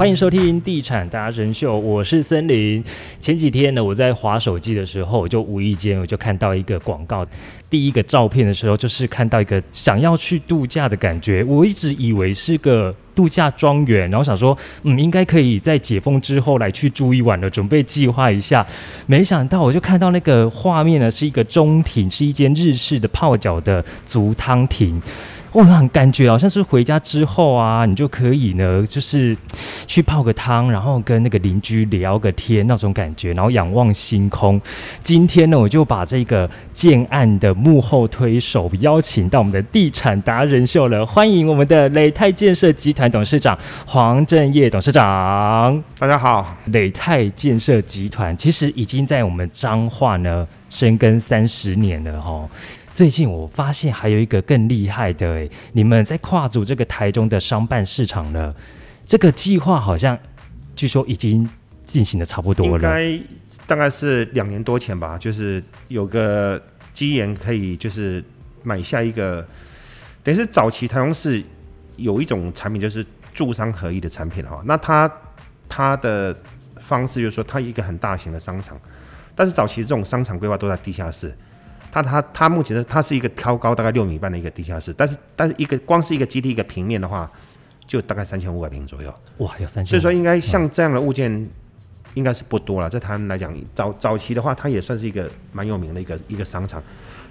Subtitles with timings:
[0.00, 2.82] 欢迎收听《地产达人秀》，我是森林。
[3.20, 7.26] 前几天呢，我在划手机的时候，就无意间我就看到一个广告。
[7.68, 11.44] 第一个照片的时候，就是看到一个想要去度假的感觉。
[11.44, 18.66] 我一直以为是个度假庄园，然后想说，嗯，应该可以在解封之后来去住一晚的，准备计划一下。
[19.04, 24.98] 没想到，我就看到那个画面呢，是一个中庭，是一间日式的泡脚的足汤亭。
[25.54, 29.36] 哇，感觉好像是回家之后啊，你就可以呢，就是
[29.84, 34.60] 去泡个汤，然后跟那个邻居聊个天那种感觉，然后仰望星空。
[35.02, 45.82] 今天呢，我就把这个建案的幕后推手邀请到我们的地产达人秀了，欢迎我们的磊泰建设集团董事长黄振业董事长。
[45.98, 52.48] 大家好，磊泰建设集团其实已经在我们彰化呢深耕三十年了哈。
[53.00, 58.54] 最近我发现还有一个更厉害的哎，你们在跨足这个台中的商办市场了，
[59.06, 60.18] 这个计划好像
[60.76, 61.48] 据说已经
[61.86, 63.18] 进行的差不多了，应该
[63.66, 66.62] 大概是两年多前吧，就是有个
[66.92, 68.22] 机缘可以就是
[68.62, 69.46] 买下一个，
[70.22, 71.42] 等于是早期台中市
[71.96, 75.10] 有一种产品就是住商合一的产品哈，那它
[75.70, 76.36] 它的
[76.80, 78.78] 方式就是说它一个很大型的商场，
[79.34, 81.34] 但是早期这种商场规划都在地下室。
[81.92, 87.30] 它它它目前的它是一个挑高大概六米半的一个地下室，但是但是一个光是一个基地一个平面的话，
[87.86, 89.12] 就大概三千五百平左右。
[89.38, 89.90] 哇，有三千。
[89.90, 91.48] 所以说应该像这样的物件
[92.14, 96.82] 应该是不多了，在他们来讲，早早期的话，它也算是一个蛮有名的一个一个商场。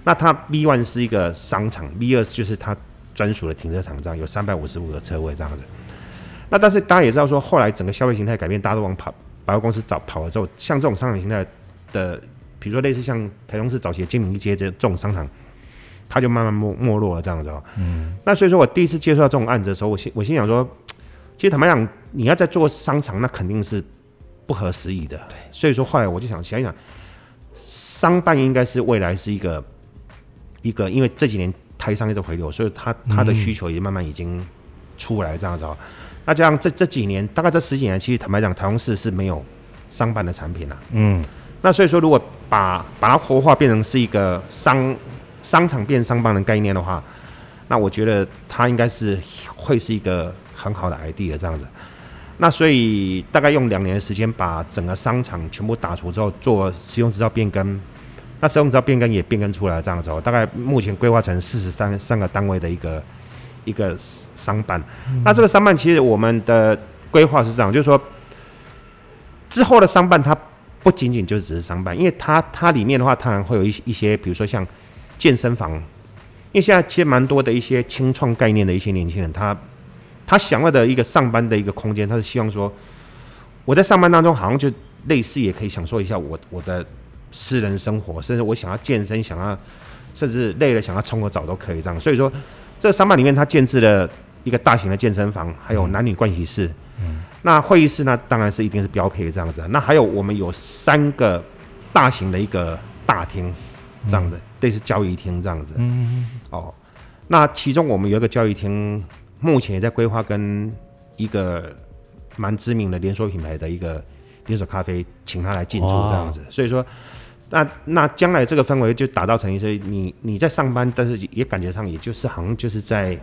[0.03, 2.75] 那它 B one 是一个商场，B 二就是它
[3.15, 5.57] 专属的停车场，这样有三百五十五个车位这样子。
[6.49, 9.13] 那但是大家也知道说，后来整个消费形态改变，大家都往跑
[9.45, 11.45] 百货公司找跑了之后，像这种商场形态
[11.93, 12.21] 的。
[12.59, 15.27] 比如说，类似像台中市早期的金明街这这种商场，
[16.09, 17.63] 它就慢慢没没落了这样子哦。
[17.77, 18.17] 嗯。
[18.25, 20.67] 那所以说我第一次接触到这种案子的时候，我心我心想说，
[21.37, 23.83] 其实坦白讲，你要在做商场，那肯定是
[24.45, 25.17] 不合时宜的。
[25.29, 25.37] 对。
[25.51, 26.75] 所以说后来我就想想一想，
[27.63, 29.63] 商办应该是未来是一个
[30.61, 34.45] 一个，因为这几年台商一直回流，所以它它的需求也慢慢已经
[34.97, 35.77] 出来这样子哦。
[36.25, 39.43] 那这样这这几年，大概这十几年，其实坦白讲，台中市是没有
[39.89, 40.77] 商办的产品了。
[40.91, 41.23] 嗯。
[41.61, 44.95] 那所以说，如果把把它活化变成是一个商
[45.43, 47.03] 商场变商办的概念的话，
[47.67, 49.19] 那我觉得它应该是
[49.57, 51.65] 会是一个很好的 idea 这样子。
[52.37, 57.79] 那所以大概用两年的时间把整个商场全部打除之后，做使用执照变更。
[58.39, 63.03] 那使用执照变更也变更出来这样子，大概目前规划成四十三三个单位的一个
[63.65, 63.97] 一个
[64.33, 64.81] 商办。
[65.25, 66.79] 那这个商办其实我们的
[67.11, 68.01] 规划是这样，就是说
[69.49, 70.33] 之后的商办它。
[70.89, 74.65] 不仅仅就只是商办，因为它它里面的话，当然会有一一些，比如说像
[75.19, 79.55] 健身房，因为现在其实蛮多的一些轻创概念的一些年轻人，他
[80.25, 82.73] 他想要的一个上班的一个空间，他是希望说，
[83.65, 84.71] 我在上班当中好像就
[85.05, 86.83] 类似也可以享受一下我我的
[87.31, 89.55] 私人生活，甚至我想要健身，想要
[90.15, 92.01] 甚至累了想要冲个澡都可以这样。
[92.01, 92.31] 所以说，
[92.79, 94.09] 这个商办里面它建置了
[94.43, 96.71] 一个大型的健身房，还有男女盥洗室。
[96.99, 97.21] 嗯。
[97.41, 99.65] 那会议室呢，当然是一定是标配这样子。
[99.69, 101.41] 那还有我们有三个
[101.93, 103.53] 大型的一个大厅，
[104.07, 105.73] 这样子，类似交易厅这样子。
[105.77, 106.27] 嗯。
[106.49, 106.73] 哦，
[107.27, 109.01] 那其中我们有一个交易厅，
[109.39, 110.69] 目前也在规划跟
[111.15, 111.73] 一个
[112.35, 114.03] 蛮知名的连锁品牌的一个
[114.47, 116.45] 连锁咖啡，请他来进驻这样子。
[116.49, 116.85] 所以说，
[117.49, 123.17] 那那将来这个氛围就打造成一些你你在上班，但是也感觉上也就是好像就是在。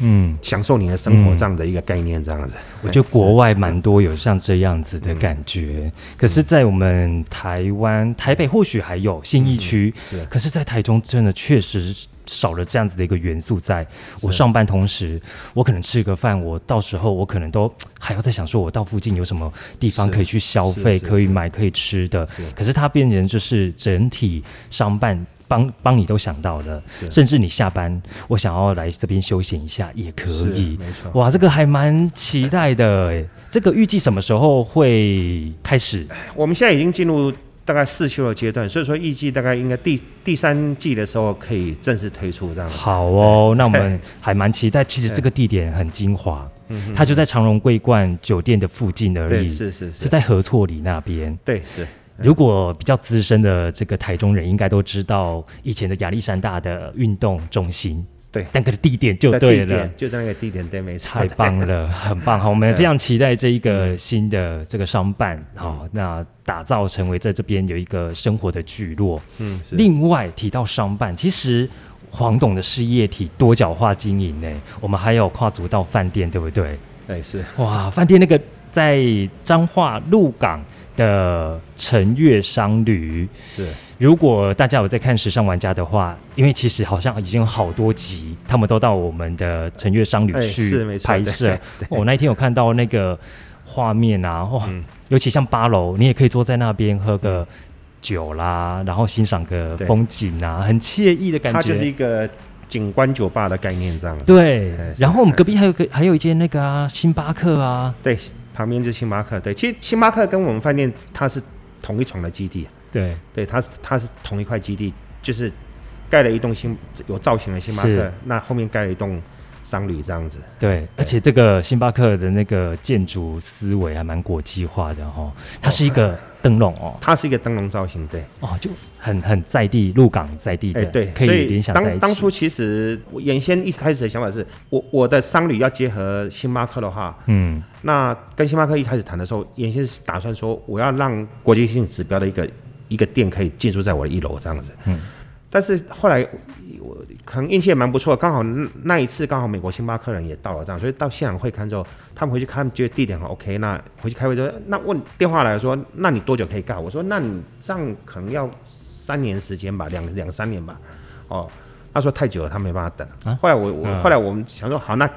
[0.00, 5.90] 嗯，享受你的生活这样的一个概念，这样子，我觉得国外蛮多有像这样子的感觉。
[6.16, 9.92] 可是，在我们台湾台北或许还有新一区，
[10.28, 11.94] 可是，在台中真的确实
[12.26, 13.60] 少了这样子的一个元素。
[13.60, 13.86] 在。
[14.20, 15.20] 我上班同时，
[15.54, 22.26] 我可能吃个饭，我到时候我可能都还要在想，说我到附近有什么地方可以去消费，可以买可以吃的。
[22.54, 25.26] 可是它变成就是整体商办。
[25.50, 26.80] 帮帮你都想到了，
[27.10, 30.78] 甚至你下班，我想要来这边休闲一下也可以。
[30.78, 33.20] 没错，哇，这个还蛮期待的。
[33.50, 36.06] 这个预计什么时候会开始？
[36.36, 37.32] 我们现在已经进入
[37.64, 42.70] 大概试修的阶段，所以说预计大概应该第第三季的时候可以正式推出这样。
[42.70, 44.84] 好哦，那我们还蛮期待。
[44.84, 46.48] 其实这个地点很精华，
[46.94, 49.48] 它就在长荣桂冠酒店的附近而已。
[49.48, 51.36] 是是是，是在合错里那边。
[51.44, 51.84] 对，是。
[52.22, 69.20] 如果比较资深的这个台中人，应该都知道以前的亚历山大的运动中心，对，那个地点就对了，就在那个地点，对，没错，太棒了，很棒，哈，我们非常期待这一个新的这个商办，好，那打造成为在这边有一个生活的聚落。
[69.38, 71.68] 嗯，另外提到商办，其实
[72.10, 74.48] 黄董的事业体多角化经营呢，
[74.80, 76.78] 我们还有跨足到饭店，对不对？
[77.08, 77.44] 哎，是。
[77.56, 78.40] 哇，饭店那个
[78.70, 79.02] 在
[79.42, 80.62] 彰化鹿港
[81.00, 83.26] 的陈月商旅，
[83.56, 83.66] 是，
[83.96, 91.56] 如果大家有在看《时尚玩家》的话，因为其实好像已经有好多集，他们都到我们的陈月商旅去拍摄。
[91.78, 91.86] 对。
[91.88, 93.18] 我、那一天有看到那个
[93.64, 94.84] 画面啊，哇，嗯。
[95.08, 97.46] 尤其像八楼，你也可以坐在那边喝个
[98.02, 101.60] 酒啦，然后欣赏个风景啊，很惬意的感觉。
[101.60, 102.28] 它就是一个
[102.68, 104.24] 景观酒吧的概念这样子。
[104.26, 108.18] 对然后我们隔壁还有个还有一间那个啊，星巴克啊，对，
[108.60, 109.40] 旁边就是星巴克。
[109.40, 111.42] 对，其实星巴克跟我们饭店它是
[111.80, 114.92] 同一床的基地，对，对，它是它是同一块基地，
[115.22, 115.50] 就是
[116.10, 116.76] 盖了一栋星
[117.06, 119.20] 有造型的星巴克，那后面盖了一栋
[119.64, 120.36] 商旅这样子。
[120.58, 125.32] 对，而且这个星巴克的那个建筑思维还蛮国际化的哦，
[125.62, 131.74] 它是一个灯笼哦，它是一个灯笼造型，对，哦，就很很在地，鹿港在地的，哎、对，可以以联想。
[131.74, 142.48] 当当初其实我原先一开始的想法是我我的商旅要结合星巴克的话，嗯，那跟星巴克一开始谈的时候，原先是打算说我要让国际性指标的一个
[142.88, 144.72] 一个店可以进驻在我的一楼这样子。
[144.86, 145.00] 嗯，
[145.50, 146.26] 但是后来
[146.80, 148.42] 我可能运气也蛮不错，刚好
[148.82, 156.76] 那一次刚好美国星巴克人也到了这样，所以到现场会看之后，他们回去看觉得地点很 OK，那回去开会就那问电话来说，那你多久可以盖？
[156.76, 160.78] 我说那你这样可能要三年时间吧，两两三年吧。
[161.28, 161.48] 哦，
[161.92, 163.08] 他说太久了，他没办法等。
[163.24, 165.08] 啊后来我我、后来我们想说好，那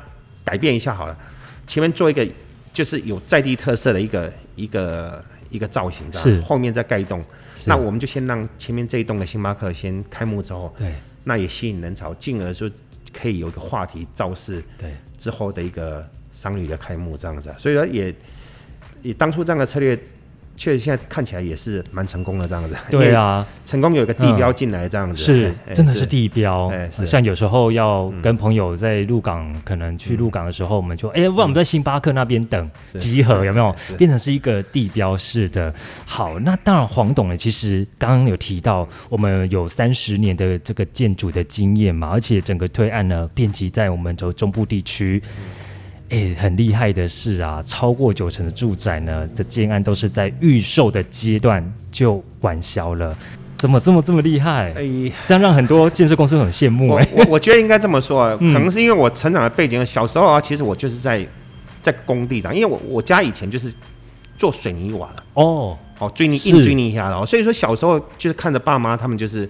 [0.43, 1.17] 改变一下好了，
[1.65, 2.27] 前面做一个
[2.73, 7.23] 就是有在地特色的一个一个一个造型，这是后面再盖一栋。
[7.65, 10.93] 那我们就先让前面这一栋的星巴克先开幕之后，对
[11.23, 12.69] 那也吸引人潮，进而就
[13.13, 14.91] 可以有一个话题造势对。
[15.17, 18.13] 之后的一个商旅的开幕这样子啊、所以说也
[19.01, 19.97] 也当初这样的策略，
[20.55, 22.75] 确实现在看起来也是蛮成功的这样子。
[22.89, 26.71] 对，啊，成功有一个地标进来这样子，是真的是地标。
[27.05, 32.99] 像有时候要跟朋友在鹿港，可能去鹿港的时候，我们就哎，不然我们在星巴克那边等是。
[32.99, 33.75] 集合，有没有？
[33.77, 33.95] 是。
[33.95, 35.73] 变成是一个地标式的？
[36.05, 45.21] 好，那当然黄董呢，其实刚刚有提到，我们有三十年的这个建筑的经验嘛，而且整个推案呢遍及在我们的中部地区。
[46.13, 53.17] 哎、很厉害的是啊，超过九成的住宅呢的建案都是在预售的阶段就完销了，
[53.57, 54.71] 怎么这么这么厉害？
[54.77, 55.11] 哎。
[55.25, 61.27] 这样让很多建设公司很羡慕我哎、我我觉得应该这么说啊，可嗯能是因为我成长的背景，小时候啊，其实我就是在
[61.81, 63.73] 在工地上，因为我我家以前就是
[64.37, 69.49] 做水泥瓦的，哦，哦，追泥是硬追泥下的哦，所以说小时候就是看着爸妈他们就是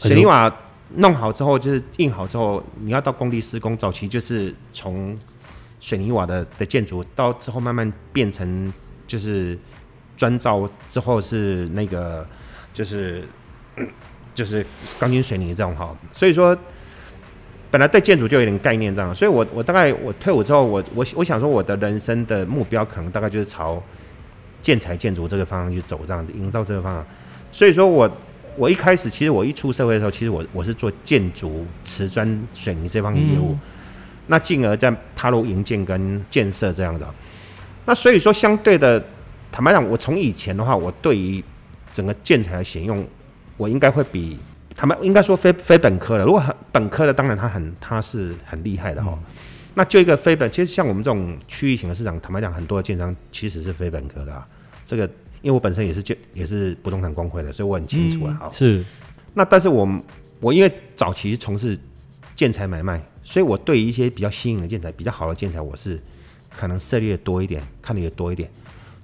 [0.00, 0.52] 水泥瓦
[0.96, 5.16] 弄好之后，就是印好之后，你要到工地施工，早期就是从
[5.82, 8.72] 水泥瓦的的建筑，到之后慢慢变成
[9.06, 9.58] 就是
[10.16, 12.26] 砖造之后是那个
[12.72, 13.22] 就是
[14.34, 14.64] 就是
[14.98, 16.56] 钢筋水泥这种哈，所以说。
[17.72, 23.82] 本来对建筑就有点概念这样，所以我我大概我退伍之后，我我我想说我的人生的目标可能大概就是朝
[24.60, 27.06] 建材建筑这个方向去走，这样营造这个方向。
[27.50, 28.10] 所以说我
[28.58, 33.56] 我一开始其实我一出社会的时候，其实我我是做建筑、瓷砖、水泥这方面业务，
[34.26, 37.06] 那进而再踏入营建跟建设这样的。
[37.84, 39.02] 那所以说相对的，
[39.50, 41.42] 坦白讲，我从以前的话，我对于
[41.92, 43.04] 整个建材的选用，
[43.56, 44.38] 我应该会比
[44.76, 49.18] 他们应该说非非本科的，如果很本科的，当然他很他是很厉害的哈。
[49.74, 54.46] 那就一个非本，其实像我们这种区域型的市场，坦白讲，很多的建商其实是非本科的啊。
[54.84, 55.04] 这个，
[55.40, 58.36] 因为我本身也是建也是不动产工会的，所以我很清楚啊。
[58.38, 58.84] 好，是
[59.34, 60.02] 那但是我们
[60.40, 61.78] 我因为早期从事
[62.36, 66.00] 建材买卖，所以我对一些比较新颖的建材、比较好的建材，我是
[66.50, 68.50] 可能涉猎的多一点，看的也多一点，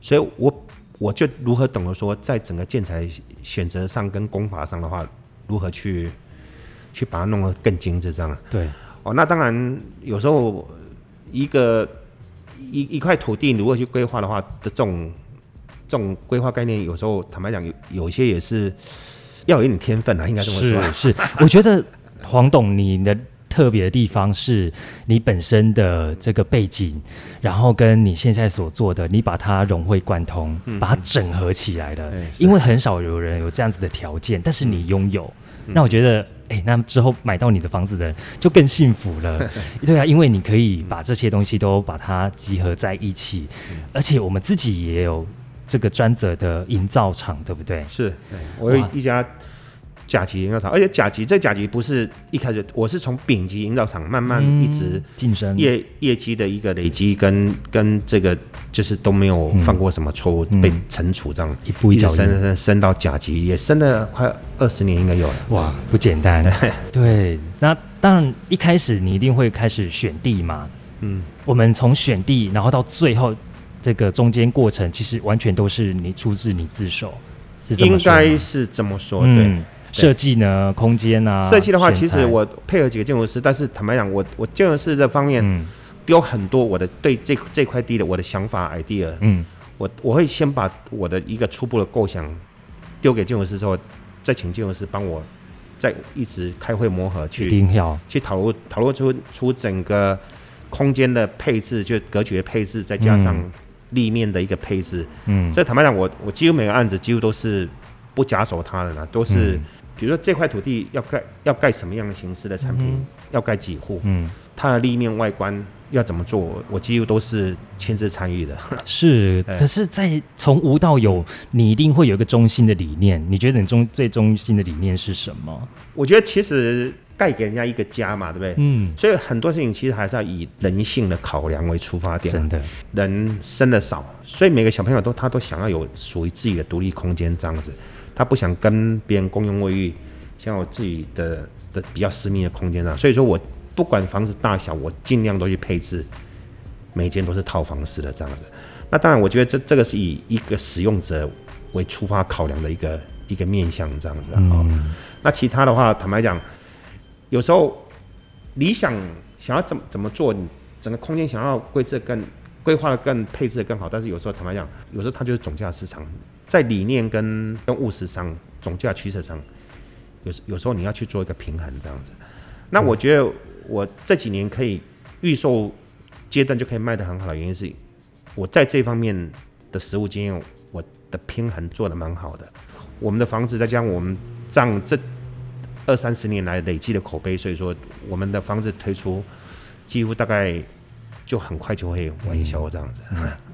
[0.01, 0.67] 所以我
[0.99, 3.09] 我就如何懂得说，在整个建材
[3.43, 5.09] 选择上跟工法上的话，
[5.47, 6.11] 如何去
[6.93, 8.37] 去把它弄得更精致，这样。
[8.51, 8.69] 对，
[9.05, 10.69] 哦，那当然有时候
[11.31, 11.89] 一个
[12.71, 15.13] 一一块土地如果去规划的话的这种
[15.87, 18.73] 这种规划概念，有时候坦白讲有有一些也是
[19.47, 20.83] 要有一点天分啊，应该这么说。
[20.93, 21.83] 是是，我觉得
[22.25, 23.17] 黄董你的
[23.49, 24.73] 特别的地方是
[25.07, 27.01] 你本身的这个背景，
[27.41, 32.13] 然后跟你现在所做的，你把它融会贯通，把它整合起来了。
[32.39, 35.33] 因为很少有人有这样子的条件，但是你拥有，
[35.67, 36.27] 那我觉得。
[36.49, 39.51] 哎，那之后买到你的房子的人就更幸福了，
[39.85, 43.47] 对啊，因为你可以把这些东西都把它集合在一起，
[43.93, 45.27] 而且我们自己也有
[45.67, 47.85] 这个专责的营造厂，对不对？
[47.87, 48.11] 是，
[48.59, 49.23] 我有一家
[50.09, 58.37] 甲级营造厂，而且甲级这甲级不是一开始，我是从丙级营造厂慢慢一直嗯晋升，业业绩的一个累积跟跟这个
[58.73, 65.35] 就是都没有犯过什么错误，嗯被惩处这样，一步一直脚，升升升到甲级，也升了快二十年应该有了。
[65.51, 66.43] 哇，不简单。
[66.91, 70.67] 对，那当然一开始你一定会开始选地嘛，
[71.01, 73.37] 嗯，我们从选地，然后到最后
[73.83, 77.13] 这个中间过程，其实完全都是你出自你自首，
[77.63, 79.45] 是应该是这么说，对。
[79.45, 85.67] 嗯，设计呢，空间啊，设计的话，其实我配合几个建筑师，但是坦白讲，我我建筑师这方面嗯。
[86.09, 89.45] 丢很多我的对这这块地的我的想法 idea，嗯。
[89.77, 92.27] 我我会先把我的一个初步的构想
[93.03, 93.77] 丢给建筑师之后，
[94.23, 95.23] 再请建筑师帮我
[95.79, 97.99] 再一直开会磨合去定要。
[98.09, 100.19] 去讨论讨论出出整个
[100.71, 103.53] 空间的配置，就格局的配置，再加上嗯。
[103.91, 105.07] 立面的一个配置。
[105.27, 105.53] 嗯。
[105.53, 107.69] 这坦白讲，我我几乎每个案子几乎都是
[108.15, 109.65] 不假手他人啊，都是、嗯
[109.99, 118.57] 比如说这块土地要盖要盖什么样的形式的产品，嗯要盖几户，嗯它的立面外观要怎么做，我我几乎都是亲自参与的。
[118.85, 123.25] 是，对可是，在从无到有，你一定会有一个中心的理念。
[123.31, 125.69] 你觉得你中最中心的理念是什么？
[125.95, 128.55] 我觉得其实盖给人家一个家嘛，对不对？
[128.57, 132.33] 嗯，所以很多事情其实还是要以人性的考量为出发点。
[132.33, 132.61] 真的，
[132.93, 137.73] 人生的少，所以每个小朋友都他都想要有属于自己的独立空间，这样子，
[138.19, 139.95] 他不想跟别人共用卫浴，
[140.37, 142.97] 像我自己的的比较私密的空间啊。
[142.97, 143.39] 所以说我
[143.77, 146.05] 不管房子大小，我尽量都去配置，
[146.95, 148.43] 每间都是套房式的这样子。
[148.91, 151.31] 那当然，我觉得这这个是以一个使用者
[151.75, 154.41] 为出发考量的一个一个面向这样子啊。
[154.51, 156.41] 哦嗯那其他的话，坦白讲，
[157.31, 157.87] 有时候
[158.55, 158.93] 理想
[159.39, 160.45] 想要怎么怎么做，你
[160.81, 162.21] 整个空间想要规制得更
[162.65, 166.05] 规划的更配置的更好，但是有时候坦白讲，有时候它就是总价市场，
[166.49, 169.39] 在理念跟跟务实上，总价取舍上，
[170.25, 172.11] 有时有时候你要去做一个平衡这样子。
[172.71, 173.31] 那我觉得
[173.69, 174.81] 我这几年可以
[175.21, 175.71] 预售
[176.29, 177.73] 阶段就可以卖得很好的原因是，
[178.35, 179.31] 我在这方面
[179.71, 182.47] 的实物经验，我的平衡做得蛮好的。
[183.01, 184.17] 我们的房子再加上我们
[184.51, 184.99] 这样这
[185.87, 187.75] 二三十年来累积的口碑，所以说
[188.09, 189.23] 我们的房子推出
[189.87, 190.61] 几乎大概
[191.25, 193.03] 就很快就会完销这样子。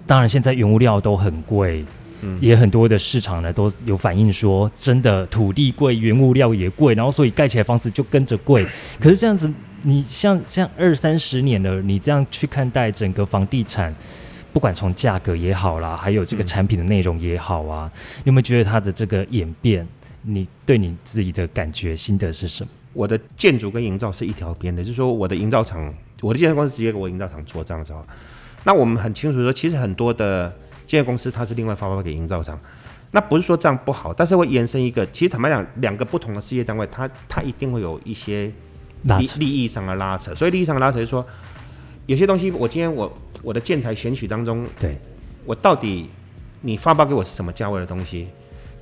[0.07, 1.85] 当然，现在原物料都很贵，
[2.25, 8.67] 嗯也很多的市场呢都有反映说，真的土地贵，原物料也贵，然后所以盖起来房子就跟着贵。
[9.01, 9.53] 可是这样子，
[9.83, 13.95] 你像像二三十年了，你这样去看待整个房地产。
[14.53, 19.85] 不管从价格也好啦，还有这个嗯产品的内容也好啊，你有没有觉得它的这个演变，
[20.23, 22.71] 你对你自己的感觉心得是什么？
[22.93, 28.01] 我的建筑跟营造是一条边的，就是说我的营造厂，我的建设公司直接给我营造厂做这样子啊。
[28.63, 30.55] 那我们很清楚说，其实很多的
[30.87, 32.59] 建设公司它是另外发包给营造厂，
[33.11, 38.53] 那不是说这样不好，但是会延伸一个，其实坦白讲，两个不同的事业单位，它它一定会有一些
[39.39, 41.25] 利益上的拉扯，所以利益上的拉扯就是说，
[42.07, 43.13] 有些东西我今天我
[43.43, 44.99] 我的建材选取当中，对，
[45.45, 46.09] 我到底
[46.61, 48.29] 你发包给我是什么价位的东西？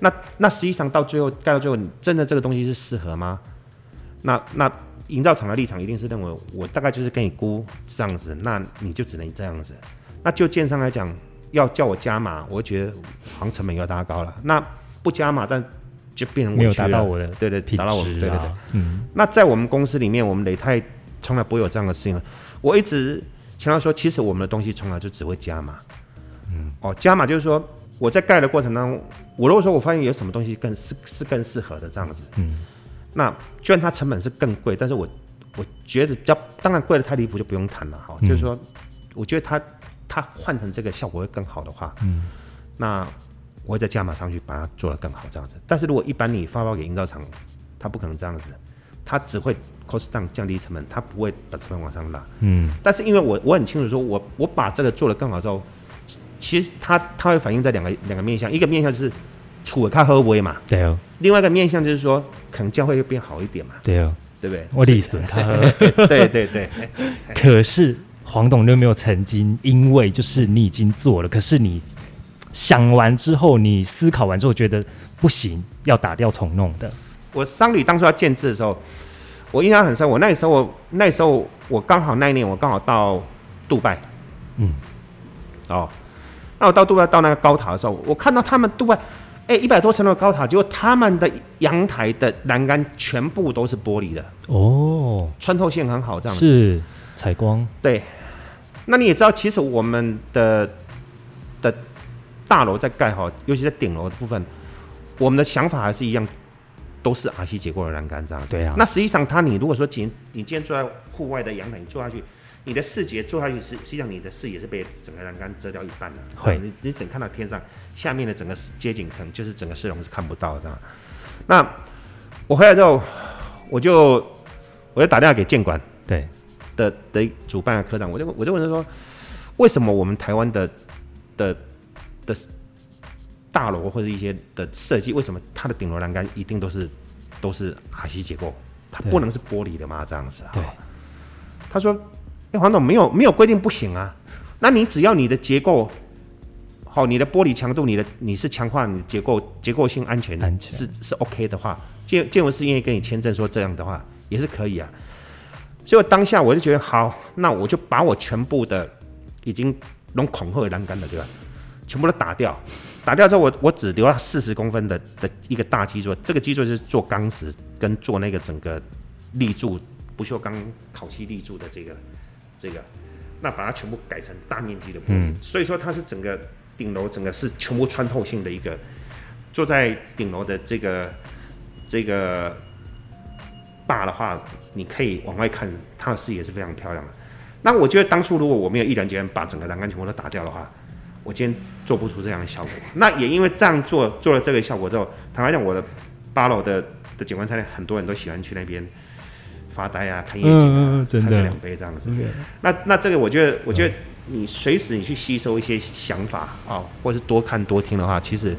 [0.01, 3.39] 那那实际上到最后盖到最后，你真的这个东西是适合吗？
[4.23, 4.71] 那那
[5.09, 9.75] 营造厂的立场一定是认为我大概就是跟你估这样子，那你就只能这样子。
[10.23, 11.13] 那就建商来讲，
[11.53, 12.93] 要叫我加码，我会觉得
[13.39, 14.35] 好像成本要拉高了。
[14.43, 14.63] 那
[15.03, 15.63] 不加码，但
[16.15, 18.53] 就变成没有达到我的对对品达到我质对对对啊。
[18.73, 20.83] 嗯，那在我们公司里面，我们雷泰
[21.23, 22.23] 从来不会有这样的事情了。
[22.61, 23.23] 我一直
[23.59, 25.79] 强调说，其实我们的东西从来就只会加码。
[26.51, 27.67] 嗯，哦，加码就是说
[27.99, 29.03] 我在盖的过程当中，
[29.37, 32.59] 我如果说我发现有什么东西更是是更适合的这样子，嗯，
[33.15, 35.09] 那虽然它成本是更贵，但是我
[35.57, 38.17] 我觉得比较当然贵的太离谱就不用谈了哈。
[38.21, 38.59] 嗯就是说，
[39.15, 39.61] 我觉得它
[40.15, 42.25] 它换成这个效果会更好的话，嗯，
[42.77, 43.07] 那
[43.65, 45.57] 我会再加码上去把它做得更好这样子。
[45.67, 47.23] 但是如果一般你发包给营造厂，
[47.79, 48.43] 它不可能这样子，
[49.07, 49.57] 它只会
[49.89, 52.23] cost down 降低成本，它不会把成本往上拉。
[52.41, 55.63] 嗯，但是因为我我很清楚说我我把这个做得更好之后，
[56.07, 59.11] 其其实它它会反映在两个两个面向，一个面向就是
[59.65, 64.67] 处它合不嘛，对哦，另外一个面向就是说可能将会会变好一点嘛，对哦，对不对？
[64.75, 65.43] 我理损他。
[66.07, 66.69] 对对对，
[67.35, 71.81] 可是黄董，你有没有曾经因为就是你已经做了，可是你
[72.53, 74.83] 想完之后，你思考完之后觉得
[75.21, 76.91] 不行，要打掉重弄的？
[77.33, 78.77] 我商旅当初要建制的时候，
[79.51, 80.09] 我印象很深。
[80.09, 83.23] 我那时候我那时候我刚好那一年我刚好到
[83.69, 84.01] 杜拜，
[84.59, 84.73] 嗯，
[85.69, 85.89] 哦，
[86.59, 88.99] 那我到杜拜到那个高塔的时候，我看到他们杜拜，
[89.49, 96.47] 哎，一百多层楼的高塔，结果他们的阳台的栏杆全部都是玻璃的，哦，穿透性很好，这样子。
[96.47, 96.83] 是
[97.17, 98.03] 采光，对，
[98.87, 100.69] 那你也知道，其实我们的
[101.61, 101.75] 的
[102.49, 104.45] 大楼在盖好，尤其在顶楼的部分，
[105.19, 106.27] 我们的想法还是一样，
[107.03, 108.51] 都是 RC 结构的栏杆这样子。
[108.51, 108.75] 对啊。
[108.77, 112.23] 那实际上，它你如果说今你今天坐在户外的阳台，你坐下去，
[112.65, 116.21] 你的视觉做下去，实实际上你的视野是被整个栏杆遮掉一半的。
[116.37, 117.61] 会你你只看到天上，
[117.95, 120.79] 下面的整个街景可能就是整个市容是看不到的。
[121.47, 121.67] 那
[122.47, 123.03] 我回来之后，
[123.69, 124.25] 我就
[124.95, 125.81] 我就打电话给建管。
[126.07, 126.29] 对，
[126.77, 128.85] 的的主办的科长，我就我就问他说，
[129.57, 130.69] 为什么我们台湾的
[131.37, 131.57] 的
[132.25, 132.37] 的
[133.51, 136.89] 大楼或者一些的设计，为什么它的顶楼栏杆一定都是
[137.41, 138.55] 都是阿西结构，
[138.91, 140.05] 它不能是玻璃的吗？
[140.05, 140.51] 这样子啊？
[140.53, 140.63] 对，
[141.69, 141.93] 他说
[142.53, 144.15] ：“哎、黄总没有没有规定不行啊，
[144.61, 145.91] 那你只要你的结构
[146.85, 154.89] 好，你的玻璃强度，你的你是强化你的结构结构性安全安全是是 OK 的话，建建文是愿意跟你签证说这样的话也是可以啊。
[155.85, 158.89] 所以我当下我就觉得好，那我就把我全部的
[159.45, 159.75] 已经
[160.13, 161.27] 弄恐吓栏杆了，对吧？
[161.87, 162.57] 全部都打掉，
[163.05, 168.81] 打掉之后我我只留了四十公分的的一个大基座，这个基座就是做钢石跟做那个整个
[169.33, 169.81] 立柱
[170.17, 170.55] 不锈钢
[170.93, 171.97] 烤漆立柱的这个
[172.63, 172.81] 这个，
[173.41, 176.39] 那把它全部改成大面积的玻璃，嗯所以说它是整个
[176.77, 178.79] 顶楼整个是全部穿透性的一个，
[179.53, 181.13] 坐在顶楼的这个
[181.89, 182.57] 这个
[183.85, 184.41] 坝的话，
[184.75, 187.11] 你可以往外看，它的视野是非常漂亮的。
[187.63, 190.71] 那我觉得当初如果我没有毅然决然把整个栏杆全部都打掉的话，
[191.25, 192.71] 我今天做不出这样的效果。
[192.95, 195.83] 那也因为这样做做了这个效果之后，坦白讲，我的
[196.33, 196.81] 八楼的
[197.19, 198.85] 的景观餐厅很多人都喜欢去那边
[199.75, 202.11] 发呆啊，看夜景喝个两杯这样子。
[202.61, 203.95] 那那这个我觉得，我觉得
[204.27, 208.57] 你随时你去吸收一些想法啊、或是多看多听的话，其实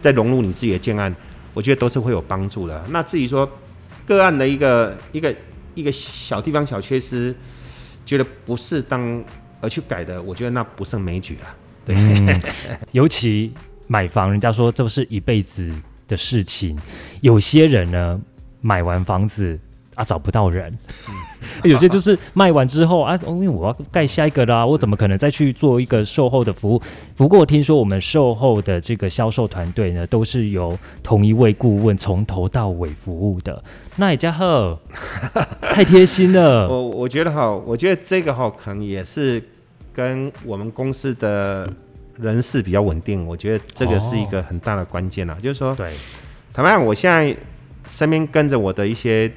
[0.00, 1.14] 在融入你自己的建案，
[1.54, 2.84] 我觉得都是会有帮助的。
[2.90, 3.50] 那至于说
[4.06, 5.34] 个案的一个一个
[5.74, 7.34] 一个小地方小缺失，
[8.04, 9.22] 觉得不适当
[9.60, 11.54] 而去改的，我觉得那不胜枚举啊。
[11.84, 12.40] 对，嗯，
[12.92, 13.52] 尤其
[13.86, 15.72] 买房，人家说这是一辈子
[16.06, 16.78] 的事情。
[17.20, 18.20] 有些人呢，
[18.60, 19.58] 买完房子
[19.94, 20.76] 啊找不到人，
[21.64, 26.82] 有些就是卖完之后啊，哦因为我要盖下一个啦，我怎么可能再去做一个售后的服务？
[27.16, 33.62] 不过听说我们售后的这个销售团队呢，都是由同一位顾问从头到尾服务的。
[33.96, 34.78] 那也加贺，
[35.60, 36.68] 太贴心了。
[36.68, 39.42] 我我觉得哈，我觉得这个哈可能也是
[39.92, 41.70] 跟我们公司的
[42.16, 45.36] 人事比较稳定，我觉得这个是一个很大的关键啊。
[45.42, 45.92] 就是说，对，
[46.54, 47.36] 坦白讲，我现在
[47.90, 49.30] 身边跟着我的一些，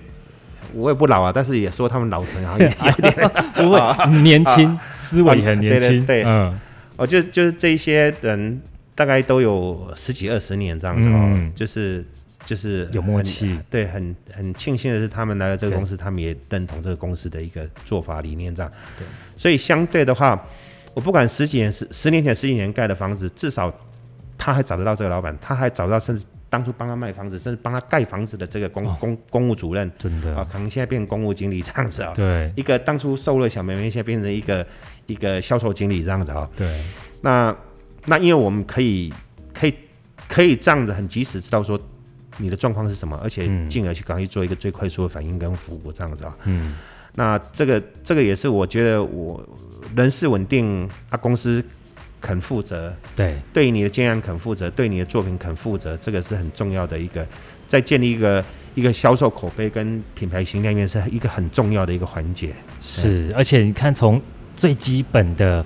[0.73, 3.13] 我也不老啊，但是也说他们老成，然后也有点，
[3.53, 3.79] 不会
[4.21, 6.23] 年轻，思维很年轻，对对对。
[6.23, 6.59] 嗯，
[6.97, 8.61] 哦，就就是这一些人
[8.93, 11.51] 大概都有十几二十年这样子哦，嗯。
[11.55, 12.05] 就是
[12.45, 18.71] 就是有默契，对，很很庆幸的是，他们来了这个公司，他们也认同这个公司的一个做法理念，这样。
[18.97, 20.39] 对，所以相对的话，
[20.93, 23.73] 我不管十几年、十十年前、十几年盖的房子，至少
[24.37, 26.23] 他还找得到这个老板，他还找得到，甚至
[26.55, 28.95] 当初帮他卖房子，甚至帮他盖房子的这个公、哦。
[28.97, 29.91] 公公务主任。
[29.97, 32.49] 真的，啊，可能现在变公务经理这样子啊、对。
[32.55, 34.65] 一个当初瘦了小妹妹，现在变成一个
[35.05, 36.81] 一个销售经理这样子啊、对，
[37.19, 37.53] 那
[38.05, 39.13] 那因为我们可以
[39.53, 39.73] 可以
[40.29, 41.77] 可以这样子很及时知道说
[42.37, 46.37] 你的状况是什么，而且嗯进而去赶快去做一个最快速的反应跟服务这样子啊。
[46.45, 46.75] 嗯，
[47.15, 49.45] 那这个这个也是我觉得我
[49.93, 51.61] 人事稳定啊，公司
[52.25, 57.23] 肯负责，对，对你的经验肯负责，对你的作品肯负责，这个是很重要的一个，
[57.67, 62.49] 在建立一个一个销售口碑跟品牌形象里面是一个很重要的一个环节。
[62.81, 64.19] 是，而且你看，从
[64.57, 65.63] 最基本的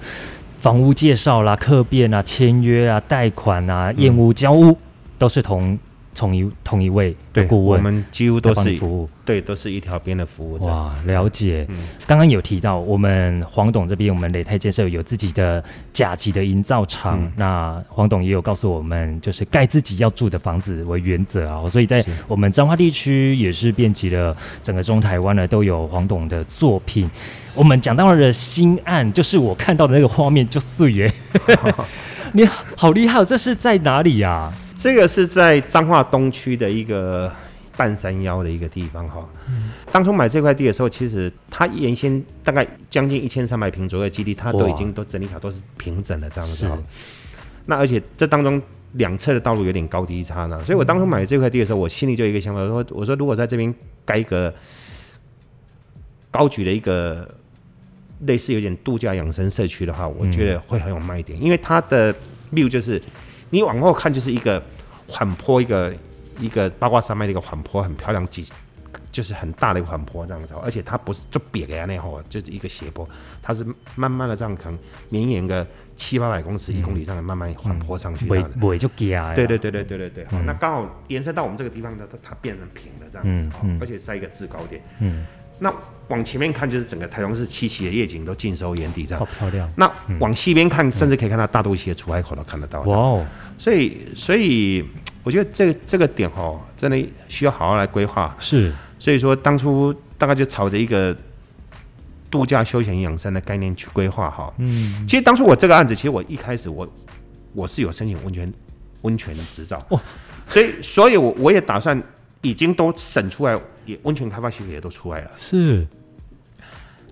[0.59, 4.77] 房屋介绍啦、客变啊、签约啊、贷款啊、验屋、交屋，
[5.17, 5.79] 都是同
[6.15, 9.09] 同一同一位的对，顾问我们几乎都是服务。
[9.23, 10.57] 对，都是一条边的服务。
[10.65, 11.65] 哇，了解。
[11.69, 17.21] 嗯刚刚有提到，我们黄董这边，我们磊泰建设有自己的甲级的营造厂。
[17.21, 21.69] 嗯那黄董也有告诉我们，就是盖自己要住的房子为原则啊。
[21.69, 27.09] 所以在我们彰化地区也是遍及了整个中台湾呢，都有黄董的作品。
[27.53, 31.13] 我们讲到了新案，就是我看到的那个画面就碎耶，
[32.33, 32.45] 你
[32.75, 33.25] 好厉害哦！
[33.25, 37.29] 这是在哪里呀、这个是在彰化东区的一个
[37.75, 39.27] 半山腰的一个地方哈。
[39.91, 46.79] 当初买这块地的时候，其实它原先大概将近一千三百平左右的基地，它都已经都整理好，都是平整的这样子是哈。
[47.65, 48.61] 那而且这当中
[48.93, 54.53] 两侧的道路有点高低差呢，所以我当初买这块地的时候，我心里就有一个想法，说我说如果在这边盖一个
[56.31, 57.29] 高举的一个
[58.21, 62.15] 类似有点度假养生社区的话，我觉得会很有卖点，因为它的
[62.53, 63.01] view 就是
[63.49, 64.61] 你往后看就是一个
[65.07, 65.93] 缓坡，一个
[66.39, 68.47] 一个八卦山脉的一个缓坡，很漂亮，几
[69.11, 73.07] 就是很大的一个缓坡这样子哦，而且它不是就瘪的那吼，就是一个斜坡，
[73.41, 74.77] 它是慢慢的这样可能
[75.09, 78.59] 绵延个七八百公尺、一公里这样慢慢缓坡上去这尾样子。
[78.65, 84.81] 尾就夹对对对对对对对，好那刚好延伸到我们这个地方呢，它它变成平的这样子而且在一个制高点。
[84.99, 85.25] 嗯，
[85.59, 85.73] 那
[86.07, 89.25] 往前面看就是整个台中市七期的夜景都尽收眼底这样好。
[89.37, 89.69] 漂亮。
[89.75, 92.81] 那往西边看，甚至可以看到大肚溪的出海口都看得到。
[92.81, 93.25] 哇哦，
[93.57, 94.83] 所以，所以
[95.23, 98.35] 我觉得这个这个点哦，真的需要好好来规划。
[98.39, 101.15] 是所以说，当初大概就朝着一个
[102.31, 104.51] 度假休闲养生的概念去规划哈。
[104.57, 106.87] 嗯，其实当初我这个案子，其实我一开始我
[107.53, 108.51] 我是有申请温泉
[109.01, 109.99] 温泉的执照，哦
[110.47, 112.01] 所以所以我我也打算
[112.41, 113.55] 已经都审出来，
[113.89, 115.31] 也温泉开发许可也都出来了。
[115.35, 115.85] 是，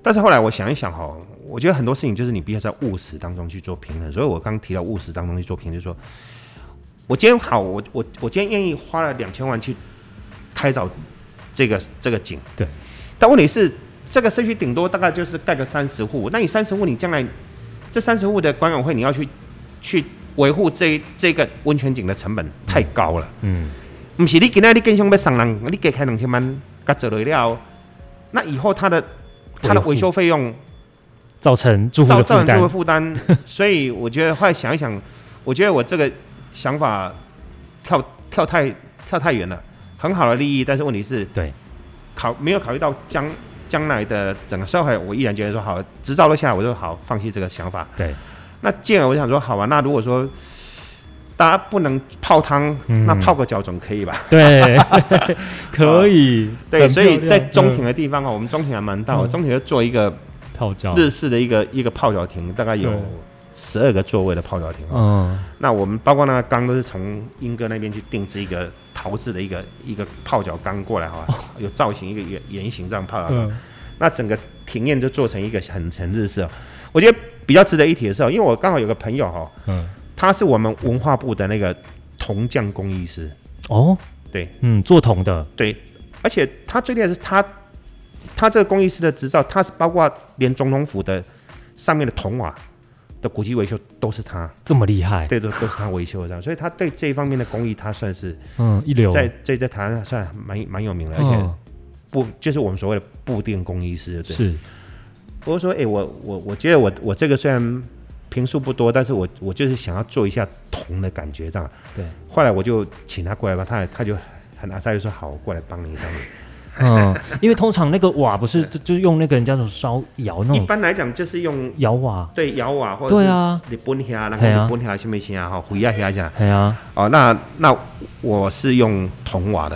[0.01, 5.95] 但是后来我想一想哈，我觉得很多事情就是你必须在务实当中去做平衡，所以我刚提到务实当中去做平衡，就是说
[7.07, 9.75] 我今天好，我我我今天愿意花了两千万去
[10.53, 10.87] 开凿
[11.53, 12.67] 这个这个井，对，
[13.17, 13.71] 但问题是
[14.09, 17.25] 这个社区顶多大概就是盖个三十户，那你三十户你将来
[17.91, 19.27] 这三十户的管委会你要去
[19.81, 20.03] 去
[20.35, 23.29] 维护这这个温泉井的成本太高了。
[23.41, 23.69] 嗯，
[24.17, 27.57] 不是你今仔你更想要送人，你给开两千万，甲做落了，
[28.31, 29.03] 那以后他的
[29.61, 30.53] 他的维修费用
[31.39, 34.99] 造成住户负造造成这个担，负担， 所以我觉得后来想一想，
[35.43, 36.11] 我觉得我这个
[36.51, 37.13] 想法
[37.83, 38.73] 跳跳太
[39.07, 39.61] 跳太远了，
[39.97, 41.53] 很好的利益，但是问题是对，
[42.15, 43.23] 考没有考虑到将
[43.69, 47.87] 将来的整个社会，我依然觉得说好，执照都下来，我就好放弃这个想法。
[47.95, 48.13] 对，
[48.61, 50.27] 那进而我想说，好吧，那如果说
[51.37, 53.05] 大家不能泡汤，嗯。
[53.05, 54.17] 那泡个脚总可以吧？
[54.29, 54.77] 对，
[55.71, 60.13] 可以，对，所以在中庭嗯的地方哦，我们中庭还蛮大中庭就做一个
[60.53, 62.91] 泡脚，日式的一个一个泡脚亭，大概有
[63.55, 65.29] 十二个座位的泡脚亭哦。
[65.31, 71.25] 嗯，那我们包括那个缸都是从英哥那边去定制一个陶制的一个一个泡脚缸过来哈，
[71.59, 73.47] 有造型一个圆圆形这样泡脚缸。
[73.47, 73.57] 嗯，
[73.99, 76.49] 那整个庭院就做成一个很很日式哦。
[76.91, 81.73] 我觉得比较值得一提的是哦，因为我刚好有个朋友哈，嗯，他是我们文化部的那个
[82.17, 83.31] 铜匠工艺师，
[83.69, 83.97] 哦，
[84.31, 84.49] 对。
[84.59, 85.73] 嗯，做铜的，对，
[86.21, 87.45] 而且他最厉害的是他
[88.35, 91.23] 他这个工艺师的执照，他是包括连总统府的
[91.77, 92.53] 上面的铜瓦
[93.21, 96.41] 的古迹维修都是他，这么厉害，对，都都是他维修的。
[96.41, 101.53] 所以他对这一方面的工艺，他算是嗯，一流，在在在台湾算蛮蛮有名的，而且嗯。
[102.09, 104.33] 不就是我们所谓的布店工艺师，对。
[104.33, 104.55] 是，
[105.43, 107.83] 我就说，哎、我我我觉得我我这个虽然
[108.29, 111.69] 平数不多，但是我我就是想要做一下铜的感觉这样。
[111.95, 114.15] 对，后来我就请他过来吧，他他就
[114.59, 116.11] 很阿塞就说好，我过来帮你这样。
[116.79, 126.31] 嗯， 因为通常那个瓦不是就就用那个人家种烧窑那种一般来讲就是用窑瓦，对窑瓦或者对啊是日本遐，然后嘿啊日本遐什么啥哈，回啊遐啥。
[126.37, 127.75] 哎呀，哦，那那
[128.21, 129.75] 我是用铜瓦的，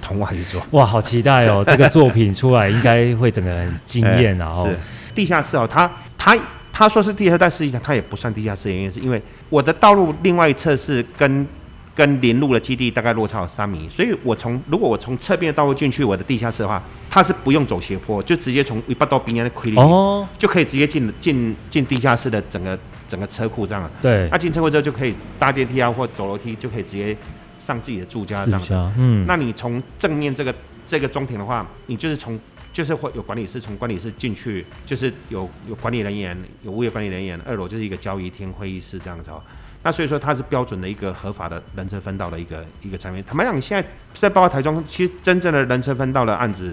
[0.00, 0.62] 铜瓦去做。
[0.70, 1.64] 哇，好期待哦！
[1.66, 4.76] 这个作品出来应该会整个很惊艳， 然后是
[5.16, 6.36] 地下室哦，它它
[6.78, 11.44] 他说是地下室，但实际上它也不算地下室，原因是因为我的道路另外一侧是跟
[11.92, 23.90] 跟林路的基地大概落差有三米，所以我从如果我从侧边的道路进去我的地下室的话，它是不用走斜坡，就直接从一巴到边的亏里哦，就可以直接进进进地下室的整个整个车库这样。
[24.00, 27.16] 对那，进车库之后就可以搭电梯啊，或走楼梯就可以直接
[27.58, 28.72] 上自己的住家这样子。
[28.96, 30.54] 嗯，那你从正面这个
[30.86, 32.38] 这个中庭的话，你就是从
[32.78, 39.42] 就是会有管理室，从管理室进去，就是有有管理人员，有物业管理人员，二楼就是一个交易厅、会议室这样子哦。
[39.82, 43.24] 那所以说它是标准的一个合法的人车分道的一个一个产品。
[43.26, 46.72] 坦白讲，现在在包括台中，其实真正的人车分道的案子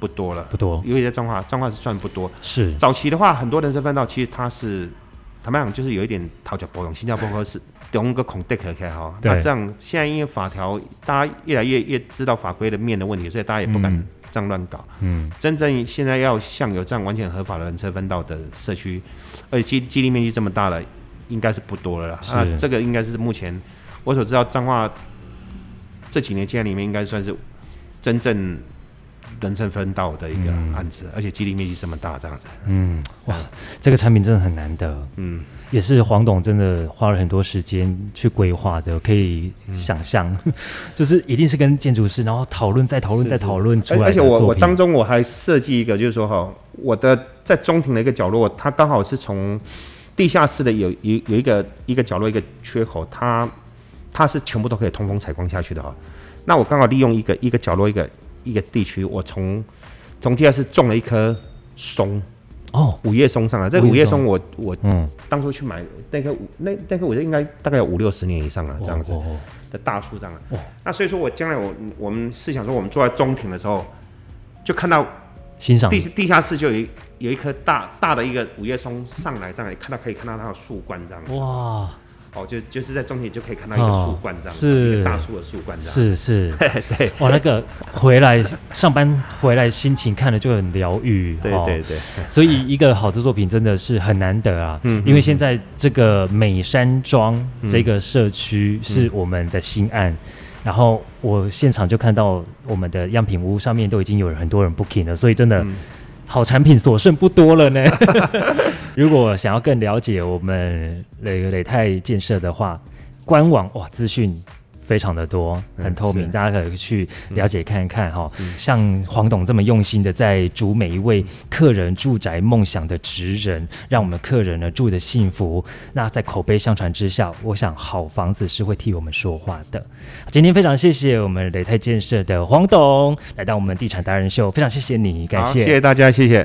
[0.00, 2.30] 不多了，不多，尤其在彰化，彰化是算不多。
[2.40, 4.88] 是早期的话，很多人车分道其实它是
[5.44, 7.60] 坦白讲，就是有一点讨巧包容，新加坡和是
[7.92, 9.12] 用个孔 deck 开哈。
[9.20, 14.84] 对那这样现在因为法条，大家越来越越知道法规的面的问题，所以大家也不敢嗯这样乱搞。
[15.00, 19.00] 嗯，真正现在要像有这样完全合法的人车分道的社区，
[19.50, 20.82] 而且基基地面积这么大了，
[21.28, 22.18] 应该是不多了啦。
[22.22, 23.60] 是啊，这个应该是目前
[24.02, 24.90] 我所知道彰化
[26.10, 27.32] 这几年经验里面，应该算是
[28.00, 28.58] 真正
[29.40, 32.46] 人车分道的一个嗯案子，而且基地面积这么大，这样子。
[32.66, 33.36] 嗯，哇，
[33.80, 35.42] 这个产品真的很难得，嗯，
[35.72, 40.36] 也是黄董真的花了很多时间去规划的，可以嗯想象，
[40.94, 49.58] 就是一定是跟建筑师，然后讨论再讨论再讨论出来而且我我当中我还设计一个，就是说哈，我的在中庭的一个角落，它刚好是从
[50.14, 53.48] 地下室的有有有一个一个角落一个缺口，它
[54.12, 55.94] 它是全部都可以通风采光下去的哈。
[56.44, 58.08] 那我刚好利用一个一个角落一个
[58.44, 59.64] 一个地区，我从
[60.20, 61.34] 从地下室种了一棵
[61.76, 62.20] 松，
[62.72, 63.70] 哦，五叶松上来。
[63.70, 69.12] 这个五叶松松我我嗯，当初去买那棵五那那棵我觉得应该大概有五六十年以上了，这样子。
[69.70, 70.40] 的大树上了。
[70.84, 73.82] 那所以说我将来我我们是想说，我们坐在中庭的时候，
[74.62, 75.06] 就看到
[75.58, 81.32] 欣赏地地下室就有一有一棵大大的一个五叶松上来，这样看到可以看到它的树冠这样子。
[81.38, 81.90] 哇，
[82.34, 84.94] 哦，就就是在中庭就可以看到一个树冠这样子，哦是。
[84.94, 85.94] 一个大树的树冠这样。
[85.94, 86.52] 是是，
[86.96, 88.42] 对哇，那个回来
[88.72, 91.82] 上班回来心情看了就很疗愈，哦对对。
[91.82, 91.98] 对，
[92.30, 97.68] 所以一个好的作品真的是很难得啊，嗯因为现在这个美山庄嗯。
[97.68, 100.16] 这个社区是我们的新案，
[100.64, 105.74] 然后我现场就看到我们的样品屋上面都已经有很多人 booking 了，所以真的嗯。
[106.24, 107.84] 好产品所剩不多了呢。
[108.96, 112.80] 如果想要更了解我们磊磊泰建设的话，
[113.24, 114.42] 官网哇资讯。
[114.84, 118.28] 非常的多，很透明，大家可以去了解看一看哈。
[118.58, 125.64] 像黄董这么用心的在煮每一位客人住宅梦想的职人，让我们客人呢住的幸福。
[125.92, 129.82] 那在口碑相传之下，我想好房子是会替我们说话的。
[130.30, 136.44] 今天非常谢谢我们雷泰建设的黄董来到我们地产达人秀，非常谢谢你，感谢，谢谢大家，谢谢。